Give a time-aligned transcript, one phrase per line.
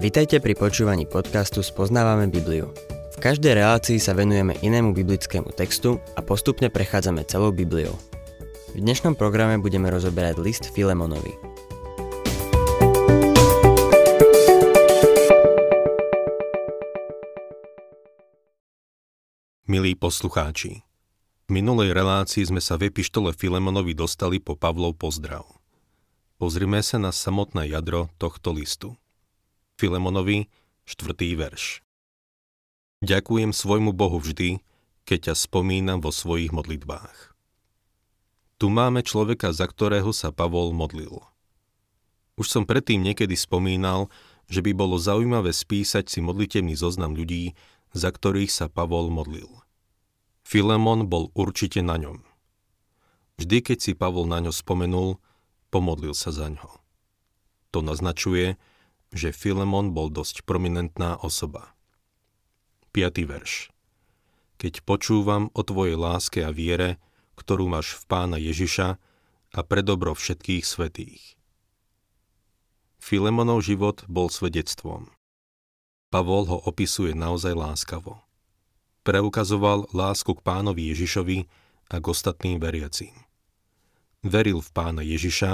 [0.00, 2.72] Vitajte pri počúvaní podcastu Spoznávame Bibliu.
[3.12, 7.92] V každej relácii sa venujeme inému biblickému textu a postupne prechádzame celou Bibliou.
[8.72, 11.36] V dnešnom programe budeme rozoberať list Filemonovi.
[19.68, 20.80] Milí poslucháči,
[21.44, 25.44] v minulej relácii sme sa v epištole Filemonovi dostali po Pavlov pozdrav.
[26.40, 28.96] Pozrime sa na samotné jadro tohto listu.
[29.80, 30.44] Filemonovi,
[30.84, 31.16] 4.
[31.40, 31.80] verš.
[33.00, 34.60] Ďakujem svojmu Bohu vždy,
[35.08, 37.32] keď ťa spomínam vo svojich modlitbách.
[38.60, 41.24] Tu máme človeka, za ktorého sa Pavol modlil.
[42.36, 44.12] Už som predtým niekedy spomínal,
[44.52, 47.56] že by bolo zaujímavé spísať si modlitevný zoznam ľudí,
[47.96, 49.48] za ktorých sa Pavol modlil.
[50.44, 52.20] Filemon bol určite na ňom.
[53.40, 55.16] Vždy, keď si Pavol na ňo spomenul,
[55.72, 56.68] pomodlil sa za ňo.
[57.72, 58.60] To naznačuje,
[59.10, 61.74] že Filemon bol dosť prominentná osoba.
[62.94, 63.22] 5.
[63.26, 63.70] verš
[64.58, 66.98] Keď počúvam o tvojej láske a viere,
[67.38, 68.98] ktorú máš v pána Ježiša
[69.50, 71.34] a pre dobro všetkých svetých.
[73.00, 75.10] Filemonov život bol svedectvom.
[76.10, 78.20] Pavol ho opisuje naozaj láskavo.
[79.06, 81.48] Preukazoval lásku k pánovi Ježišovi
[81.90, 83.14] a k ostatným veriacím.
[84.20, 85.52] Veril v pána Ježiša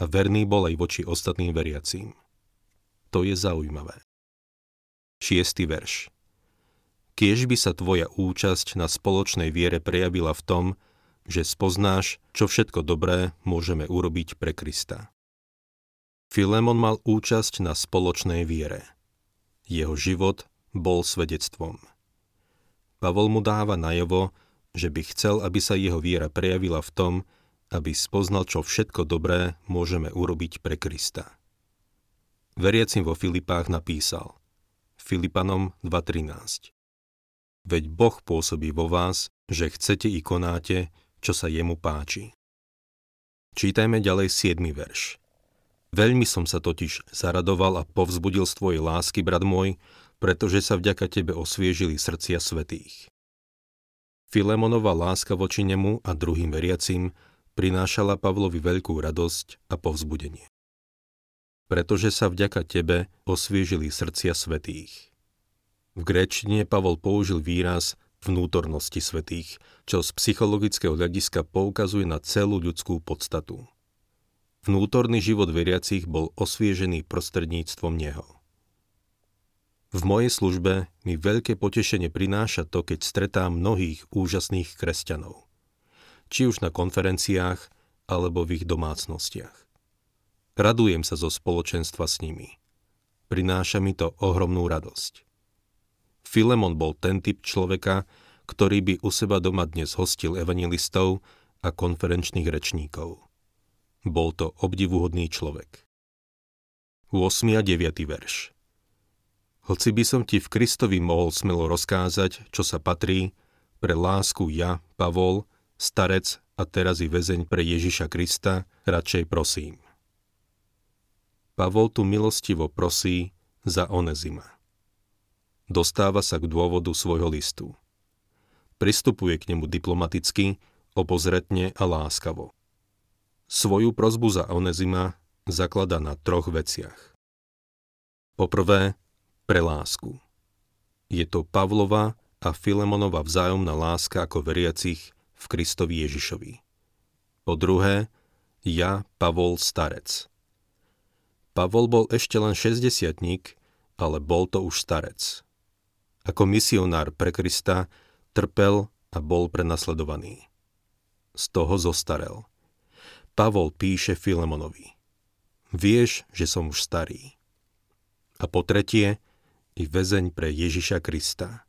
[0.00, 2.16] a verný bol aj voči ostatným veriacím.
[3.10, 4.06] To je zaujímavé.
[5.18, 6.14] Šiestý verš.
[7.18, 10.64] Kiež by sa tvoja účasť na spoločnej viere prejavila v tom,
[11.28, 15.12] že spoznáš, čo všetko dobré môžeme urobiť pre Krista.
[16.30, 18.86] Filemon mal účasť na spoločnej viere.
[19.66, 21.82] Jeho život bol svedectvom.
[23.02, 24.30] Pavol mu dáva najavo,
[24.70, 27.14] že by chcel, aby sa jeho viera prejavila v tom,
[27.74, 31.39] aby spoznal, čo všetko dobré môžeme urobiť pre Krista
[32.60, 34.36] veriacim vo Filipách napísal
[35.00, 36.76] Filipanom 2.13
[37.64, 40.92] Veď Boh pôsobí vo vás, že chcete i konáte,
[41.24, 42.36] čo sa jemu páči.
[43.56, 44.60] Čítajme ďalej 7.
[44.76, 45.16] verš.
[45.96, 49.80] Veľmi som sa totiž zaradoval a povzbudil z tvojej lásky, brat môj,
[50.20, 53.08] pretože sa vďaka tebe osviežili srdcia svetých.
[54.28, 57.16] Filemonova láska voči nemu a druhým veriacim
[57.56, 60.49] prinášala Pavlovi veľkú radosť a povzbudenie
[61.70, 65.14] pretože sa vďaka tebe osviežili srdcia svetých.
[65.94, 67.94] V gréčtine Pavol použil výraz
[68.26, 73.70] vnútornosti svetých, čo z psychologického hľadiska poukazuje na celú ľudskú podstatu.
[74.66, 78.26] Vnútorný život veriacich bol osviežený prostredníctvom Neho.
[79.90, 85.46] V mojej službe mi veľké potešenie prináša to, keď stretám mnohých úžasných kresťanov.
[86.30, 87.70] Či už na konferenciách,
[88.06, 89.59] alebo v ich domácnostiach.
[90.60, 92.60] Radujem sa zo spoločenstva s nimi.
[93.32, 95.24] Prináša mi to ohromnú radosť.
[96.20, 98.04] Filemon bol ten typ človeka,
[98.44, 101.24] ktorý by u seba doma dnes hostil evangelistov
[101.64, 103.24] a konferenčných rečníkov.
[104.04, 105.88] Bol to obdivuhodný človek.
[107.08, 107.56] 8.
[107.56, 107.80] a 9.
[108.04, 108.52] verš
[109.64, 113.32] Hoci by som ti v Kristovi mohol smelo rozkázať, čo sa patrí,
[113.80, 115.48] pre lásku ja, Pavol,
[115.80, 119.80] starec a teraz i väzeň pre Ježiša Krista, radšej prosím.
[121.60, 123.36] Pavol tu milostivo prosí
[123.68, 124.48] za Onezima.
[125.68, 127.76] Dostáva sa k dôvodu svojho listu.
[128.80, 130.56] Pristupuje k nemu diplomaticky,
[130.96, 132.56] obozretne a láskavo.
[133.44, 136.96] Svoju prozbu za Onezima zaklada na troch veciach.
[138.40, 138.96] Poprvé,
[139.44, 140.16] pre lásku.
[141.12, 146.56] Je to Pavlova a Filemonova vzájomná láska ako veriacich v Kristovi Ježišovi.
[147.44, 148.08] Po druhé,
[148.64, 150.24] ja, Pavol, starec–
[151.50, 153.20] Pavol bol ešte len 60
[154.00, 155.44] ale bol to už starec.
[156.24, 157.90] Ako misionár pre Krista
[158.32, 160.48] trpel a bol prenasledovaný.
[161.36, 162.48] Z toho zostarel.
[163.34, 164.94] Pavol píše Filemonovi.
[165.70, 167.38] Vieš, že som už starý.
[168.40, 169.20] A po tretie,
[169.78, 171.64] i väzeň pre Ježiša Krista.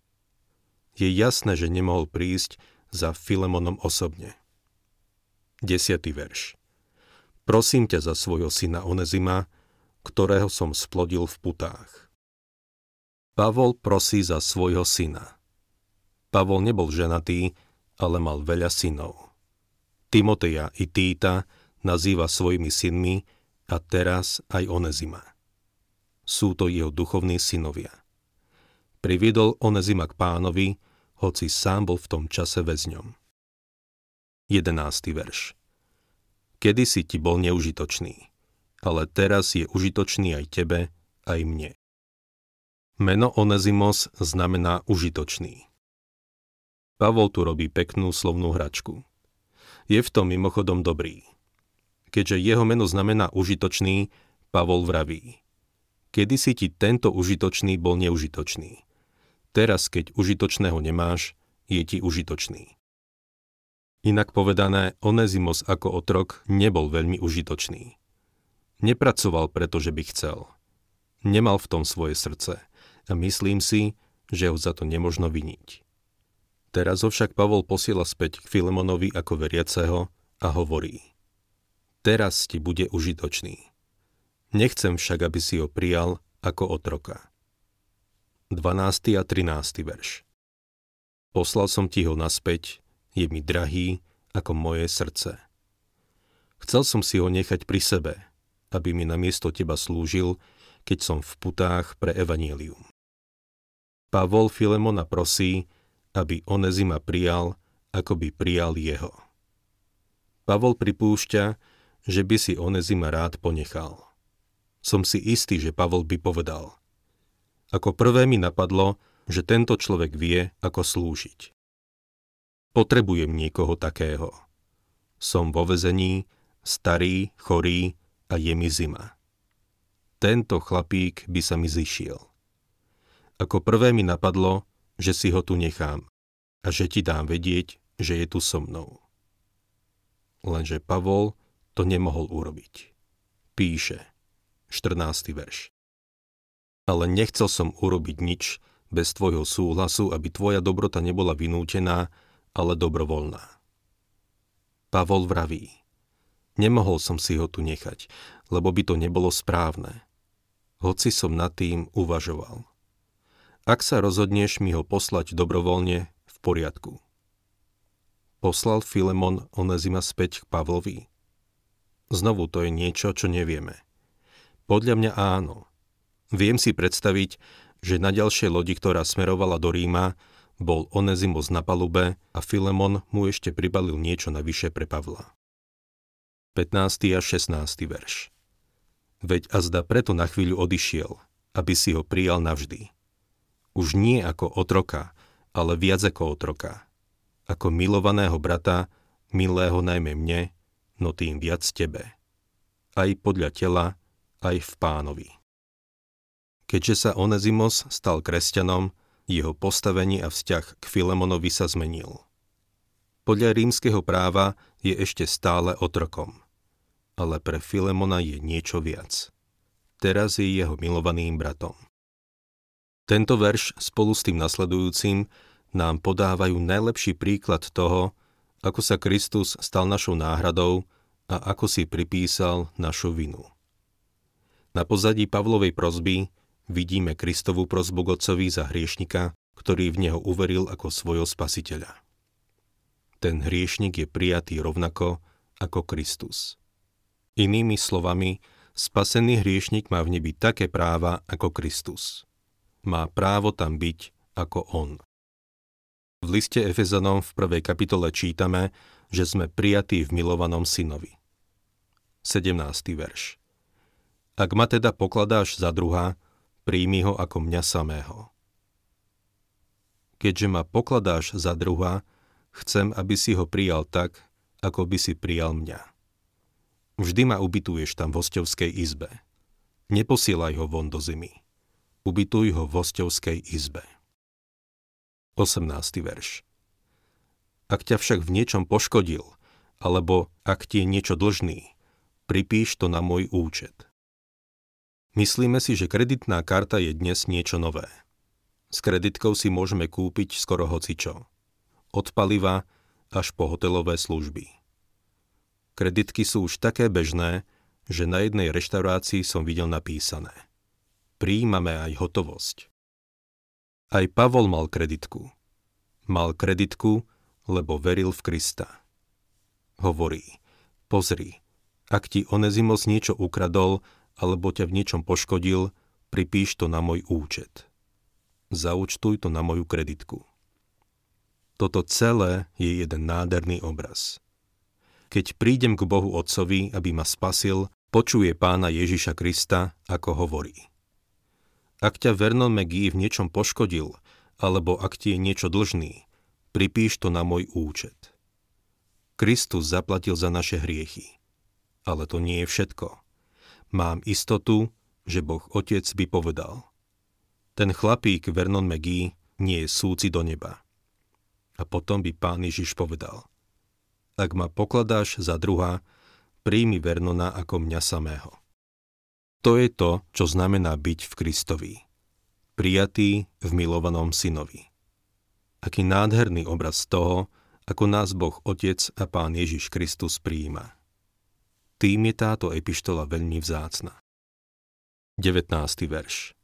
[0.97, 2.57] Je jasné, že nemohol prísť
[2.91, 4.35] za Filemonom osobne.
[5.63, 6.01] 10.
[6.11, 6.57] verš.
[7.45, 9.47] Prosím ťa za svojho syna Onezima,
[10.01, 12.11] ktorého som splodil v putách.
[13.37, 15.39] Pavol prosí za svojho syna.
[16.29, 17.55] Pavol nebol ženatý,
[17.99, 19.31] ale mal veľa synov.
[20.11, 21.47] Timoteja i Týta
[21.87, 23.23] nazýva svojimi synmi
[23.71, 25.23] a teraz aj Onezima.
[26.27, 27.91] Sú to jeho duchovní synovia.
[28.99, 30.67] Priviedol Onezima k pánovi,
[31.23, 33.17] hoci sám bol v tom čase väzňom.
[34.51, 35.15] 11.
[35.15, 35.55] verš
[36.61, 38.30] Kedy si ti bol neužitočný,
[38.81, 40.79] ale teraz je užitočný aj tebe,
[41.29, 41.71] aj mne.
[43.01, 45.65] Meno Onezimos znamená užitočný.
[47.01, 49.01] Pavol tu robí peknú slovnú hračku.
[49.89, 51.25] Je v tom mimochodom dobrý.
[52.13, 54.13] Keďže jeho meno znamená užitočný,
[54.53, 55.41] Pavol vraví.
[56.11, 58.83] Kedy si ti tento užitočný bol neužitočný.
[59.55, 61.39] Teraz, keď užitočného nemáš,
[61.71, 62.75] je ti užitočný.
[64.03, 68.00] Inak povedané, Onezimos ako otrok nebol veľmi užitočný.
[68.81, 70.49] Nepracoval, pretože by chcel.
[71.21, 72.57] Nemal v tom svoje srdce
[73.05, 73.93] a myslím si,
[74.33, 75.85] že ho za to nemožno viniť.
[76.71, 80.09] Teraz ho však Pavol posiela späť k Filemonovi ako veriaceho
[80.41, 81.03] a hovorí
[82.01, 83.61] Teraz ti bude užitočný.
[84.57, 87.29] Nechcem však, aby si ho prijal ako otroka.
[88.49, 89.15] 12.
[89.15, 89.85] a 13.
[89.85, 90.25] verš
[91.31, 92.81] Poslal som ti ho naspäť,
[93.13, 94.01] je mi drahý
[94.33, 95.39] ako moje srdce.
[96.59, 98.13] Chcel som si ho nechať pri sebe,
[98.71, 100.39] aby mi namiesto teba slúžil,
[100.87, 102.81] keď som v putách pre evanílium.
[104.11, 105.71] Pavol Filemona prosí,
[106.11, 107.55] aby Onezima prijal,
[107.95, 109.11] ako by prijal jeho.
[110.43, 111.55] Pavol pripúšťa,
[112.03, 114.03] že by si Onezima rád ponechal.
[114.81, 116.75] Som si istý, že Pavol by povedal.
[117.71, 121.55] Ako prvé mi napadlo, že tento človek vie, ako slúžiť.
[122.75, 124.33] Potrebujem niekoho takého.
[125.21, 126.25] Som vo vezení,
[126.65, 127.95] starý, chorý
[128.31, 129.19] a je mi zima.
[130.23, 132.17] Tento chlapík by sa mi zišiel.
[133.43, 134.63] Ako prvé mi napadlo,
[134.95, 136.07] že si ho tu nechám
[136.63, 139.01] a že ti dám vedieť, že je tu so mnou.
[140.47, 141.35] Lenže Pavol
[141.75, 142.93] to nemohol urobiť.
[143.57, 143.99] Píše,
[144.69, 145.35] 14.
[145.35, 145.73] verš.
[146.85, 148.43] Ale nechcel som urobiť nič
[148.93, 152.13] bez tvojho súhlasu, aby tvoja dobrota nebola vynútená,
[152.53, 153.41] ale dobrovoľná.
[154.91, 155.80] Pavol vraví,
[156.55, 158.07] nemohol som si ho tu nechať,
[158.51, 160.03] lebo by to nebolo správne.
[160.81, 162.65] Hoci som nad tým uvažoval.
[163.69, 166.97] Ak sa rozhodneš mi ho poslať dobrovoľne, v poriadku.
[168.41, 171.05] Poslal Filemon Onezima späť k Pavlovi?
[172.09, 173.77] Znovu to je niečo, čo nevieme.
[174.65, 175.69] Podľa mňa áno.
[176.33, 177.37] Viem si predstaviť,
[177.85, 180.17] že na ďalšej lodi, ktorá smerovala do Ríma,
[180.57, 185.33] bol Onezimos na palube a Filemon mu ešte pribalil niečo navyše pre Pavla.
[186.53, 187.15] 15.
[187.15, 187.55] a 16.
[187.87, 188.27] verš
[189.23, 191.15] Veď azda preto na chvíľu odišiel,
[191.55, 192.91] aby si ho prijal navždy
[193.71, 195.15] už nie ako otroka,
[195.55, 196.87] ale viac ako otroka.
[197.47, 198.91] Ako milovaného brata,
[199.31, 200.41] milého najmä mne,
[200.99, 202.15] no tým viac tebe.
[202.95, 203.85] Aj podľa tela,
[204.43, 205.29] aj v pánovi.
[206.67, 208.95] Keďže sa Onezimos stal kresťanom,
[209.27, 212.23] jeho postavenie a vzťah k Filemonovi sa zmenil.
[213.23, 216.41] Podľa rímskeho práva je ešte stále otrokom.
[217.15, 219.29] Ale pre Filemona je niečo viac.
[220.01, 221.77] Teraz je jeho milovaným bratom.
[223.05, 225.29] Tento verš spolu s tým nasledujúcim
[225.71, 228.17] nám podávajú najlepší príklad toho,
[228.61, 230.85] ako sa Kristus stal našou náhradou
[231.29, 233.45] a ako si pripísal našu vinu.
[234.71, 236.31] Na pozadí Pavlovej prozby
[236.71, 241.91] vidíme Kristovú prozbu Godcovi za hriešnika, ktorý v neho uveril ako svojho spasiteľa.
[243.21, 245.21] Ten hriešnik je prijatý rovnako
[245.61, 246.57] ako Kristus.
[247.37, 248.41] Inými slovami,
[248.73, 252.25] spasený hriešnik má v nebi také práva ako Kristus
[252.85, 253.99] má právo tam byť
[254.37, 254.91] ako on.
[256.21, 258.69] V liste Efezanom v prvej kapitole čítame,
[259.09, 261.17] že sme prijatí v milovanom synovi.
[262.21, 262.53] 17.
[262.93, 263.41] verš.
[264.37, 266.17] Ak ma teda pokladáš za druha,
[266.65, 268.29] príjmi ho ako mňa samého.
[270.21, 272.05] Keďže ma pokladáš za druha,
[272.51, 274.19] chcem, aby si ho prijal tak,
[274.61, 275.79] ako by si prijal mňa.
[277.01, 279.09] Vždy ma ubytuješ tam v hostovskej izbe.
[279.89, 281.41] Neposielaj ho von do zimy
[282.01, 283.85] ubytuj ho v hostovskej izbe.
[285.37, 286.01] 18.
[286.01, 286.41] verš
[287.69, 289.23] Ak ťa však v niečom poškodil,
[289.77, 291.77] alebo ak ti je niečo dlžný,
[292.25, 293.85] pripíš to na môj účet.
[295.13, 297.85] Myslíme si, že kreditná karta je dnes niečo nové.
[298.71, 301.27] S kreditkou si môžeme kúpiť skoro hocičo.
[301.91, 302.63] Od paliva
[303.11, 304.47] až po hotelové služby.
[305.75, 307.43] Kreditky sú už také bežné,
[307.91, 310.31] že na jednej reštaurácii som videl napísané–
[311.21, 312.57] príjmame aj hotovosť.
[313.93, 315.29] Aj Pavol mal kreditku.
[316.09, 317.05] Mal kreditku,
[317.45, 318.81] lebo veril v Krista.
[319.77, 320.41] Hovorí,
[320.89, 321.45] pozri,
[321.93, 323.85] ak ti Onezimos niečo ukradol,
[324.17, 325.69] alebo ťa v niečom poškodil,
[326.09, 327.69] pripíš to na môj účet.
[328.49, 330.25] Zaučtuj to na moju kreditku.
[331.61, 334.17] Toto celé je jeden nádherný obraz.
[335.13, 340.57] Keď prídem k Bohu Otcovi, aby ma spasil, počuje pána Ježiša Krista, ako hovorí.
[341.77, 343.93] Ak ťa Vernon McGee v niečom poškodil,
[344.41, 346.09] alebo ak ti je niečo dlžný,
[346.49, 348.09] pripíš to na môj účet.
[349.13, 351.21] Kristus zaplatil za naše hriechy.
[351.85, 352.97] Ale to nie je všetko.
[353.69, 354.73] Mám istotu,
[355.05, 356.65] že Boh Otec by povedal.
[357.53, 360.65] Ten chlapík Vernon McGee nie je súci do neba.
[361.61, 363.29] A potom by pán Ježiš povedal.
[364.17, 365.85] Ak ma pokladáš za druha,
[366.41, 368.33] príjmi Vernona ako mňa samého.
[369.45, 371.73] To je to, čo znamená byť v Kristovi.
[372.57, 374.69] Prijatý v milovanom synovi.
[375.61, 377.29] Aký nádherný obraz toho,
[377.69, 380.77] ako nás Boh Otec a Pán Ježiš Kristus príjima.
[381.81, 383.97] Tým je táto epištola veľmi vzácna.
[385.17, 385.49] 19.
[385.89, 386.37] verš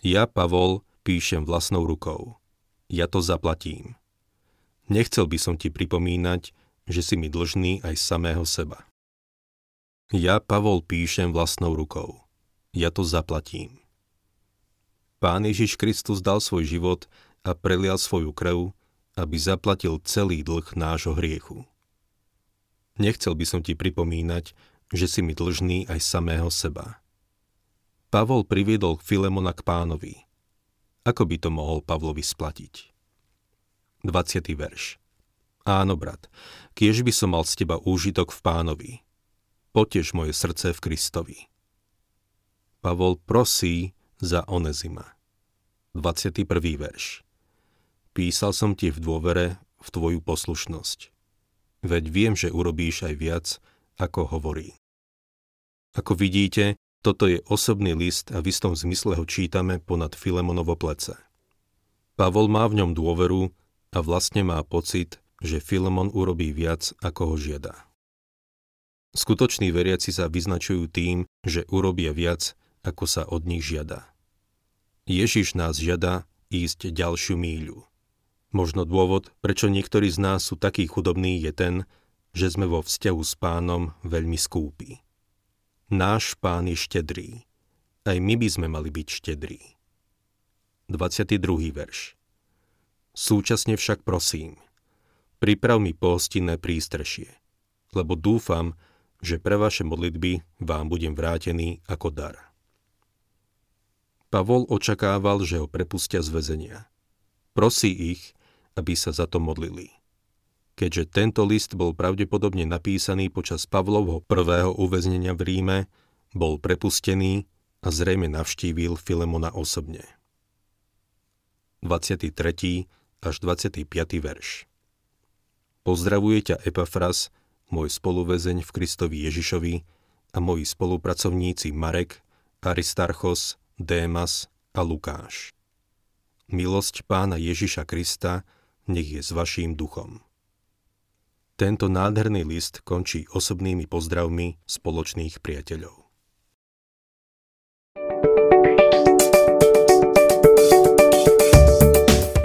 [0.00, 2.40] Ja, Pavol, píšem vlastnou rukou.
[2.88, 3.99] Ja to zaplatím.
[4.90, 6.50] Nechcel by som ti pripomínať,
[6.90, 8.82] že si mi dlžný aj samého seba.
[10.10, 12.26] Ja, Pavol, píšem vlastnou rukou
[12.70, 13.82] ja to zaplatím.
[15.20, 17.10] Pán Ježiš Kristus dal svoj život
[17.44, 18.72] a prelial svoju krv,
[19.18, 21.66] aby zaplatil celý dlh nášho hriechu.
[22.96, 24.54] Nechcel by som ti pripomínať,
[24.90, 27.02] že si mi dlžný aj samého seba.
[28.10, 30.14] Pavol priviedol Filemona k pánovi.
[31.06, 32.99] Ako by to mohol Pavlovi splatiť?
[34.00, 34.56] 20.
[34.56, 34.96] verš.
[35.68, 36.32] Áno, brat,
[36.72, 38.92] kiež by som mal z teba úžitok v pánovi.
[39.76, 41.38] Potež moje srdce v Kristovi.
[42.80, 45.04] Pavol prosí za Onezima.
[45.92, 46.48] 21.
[46.80, 47.20] verš.
[48.16, 51.12] Písal som ti v dôvere v tvoju poslušnosť.
[51.84, 53.46] Veď viem, že urobíš aj viac,
[54.00, 54.80] ako hovorí.
[55.92, 61.16] Ako vidíte, toto je osobný list a v istom zmysle ho čítame ponad Filemonovo plece.
[62.16, 63.52] Pavol má v ňom dôveru
[63.90, 67.74] a vlastne má pocit, že Filemon urobí viac, ako ho žiada.
[69.10, 72.54] Skutoční veriaci sa vyznačujú tým, že urobia viac,
[72.86, 74.06] ako sa od nich žiada.
[75.10, 77.82] Ježiš nás žiada ísť ďalšiu míľu.
[78.54, 81.74] Možno dôvod, prečo niektorí z nás sú takí chudobní, je ten,
[82.30, 85.02] že sme vo vzťahu s pánom veľmi skúpi.
[85.90, 87.42] Náš pán je štedrý.
[88.06, 89.58] Aj my by sme mali byť štedrí.
[90.86, 91.74] 22.
[91.74, 92.19] verš
[93.10, 94.56] Súčasne však prosím,
[95.42, 97.30] priprav mi pohostinné prístrešie,
[97.90, 98.78] lebo dúfam,
[99.20, 102.36] že pre vaše modlitby vám budem vrátený ako dar.
[104.30, 106.78] Pavol očakával, že ho prepustia z väzenia.
[107.50, 108.32] Prosí ich,
[108.78, 109.90] aby sa za to modlili.
[110.78, 115.78] Keďže tento list bol pravdepodobne napísaný počas Pavlovho prvého uväznenia v Ríme,
[116.30, 117.50] bol prepustený
[117.82, 120.06] a zrejme navštívil Filemona osobne.
[121.82, 122.86] 23.
[123.20, 123.86] až 25.
[124.20, 124.70] verš
[125.80, 127.32] Pozdravuje ťa Epafras,
[127.72, 129.74] môj spoluväzeň v Kristovi Ježišovi
[130.36, 132.20] a moji spolupracovníci Marek,
[132.60, 135.56] Aristarchos Démas a Lukáš.
[136.52, 138.44] Milosť pána Ježiša Krista
[138.90, 140.20] nech je s vaším duchom.
[141.56, 146.09] Tento nádherný list končí osobnými pozdravmi spoločných priateľov.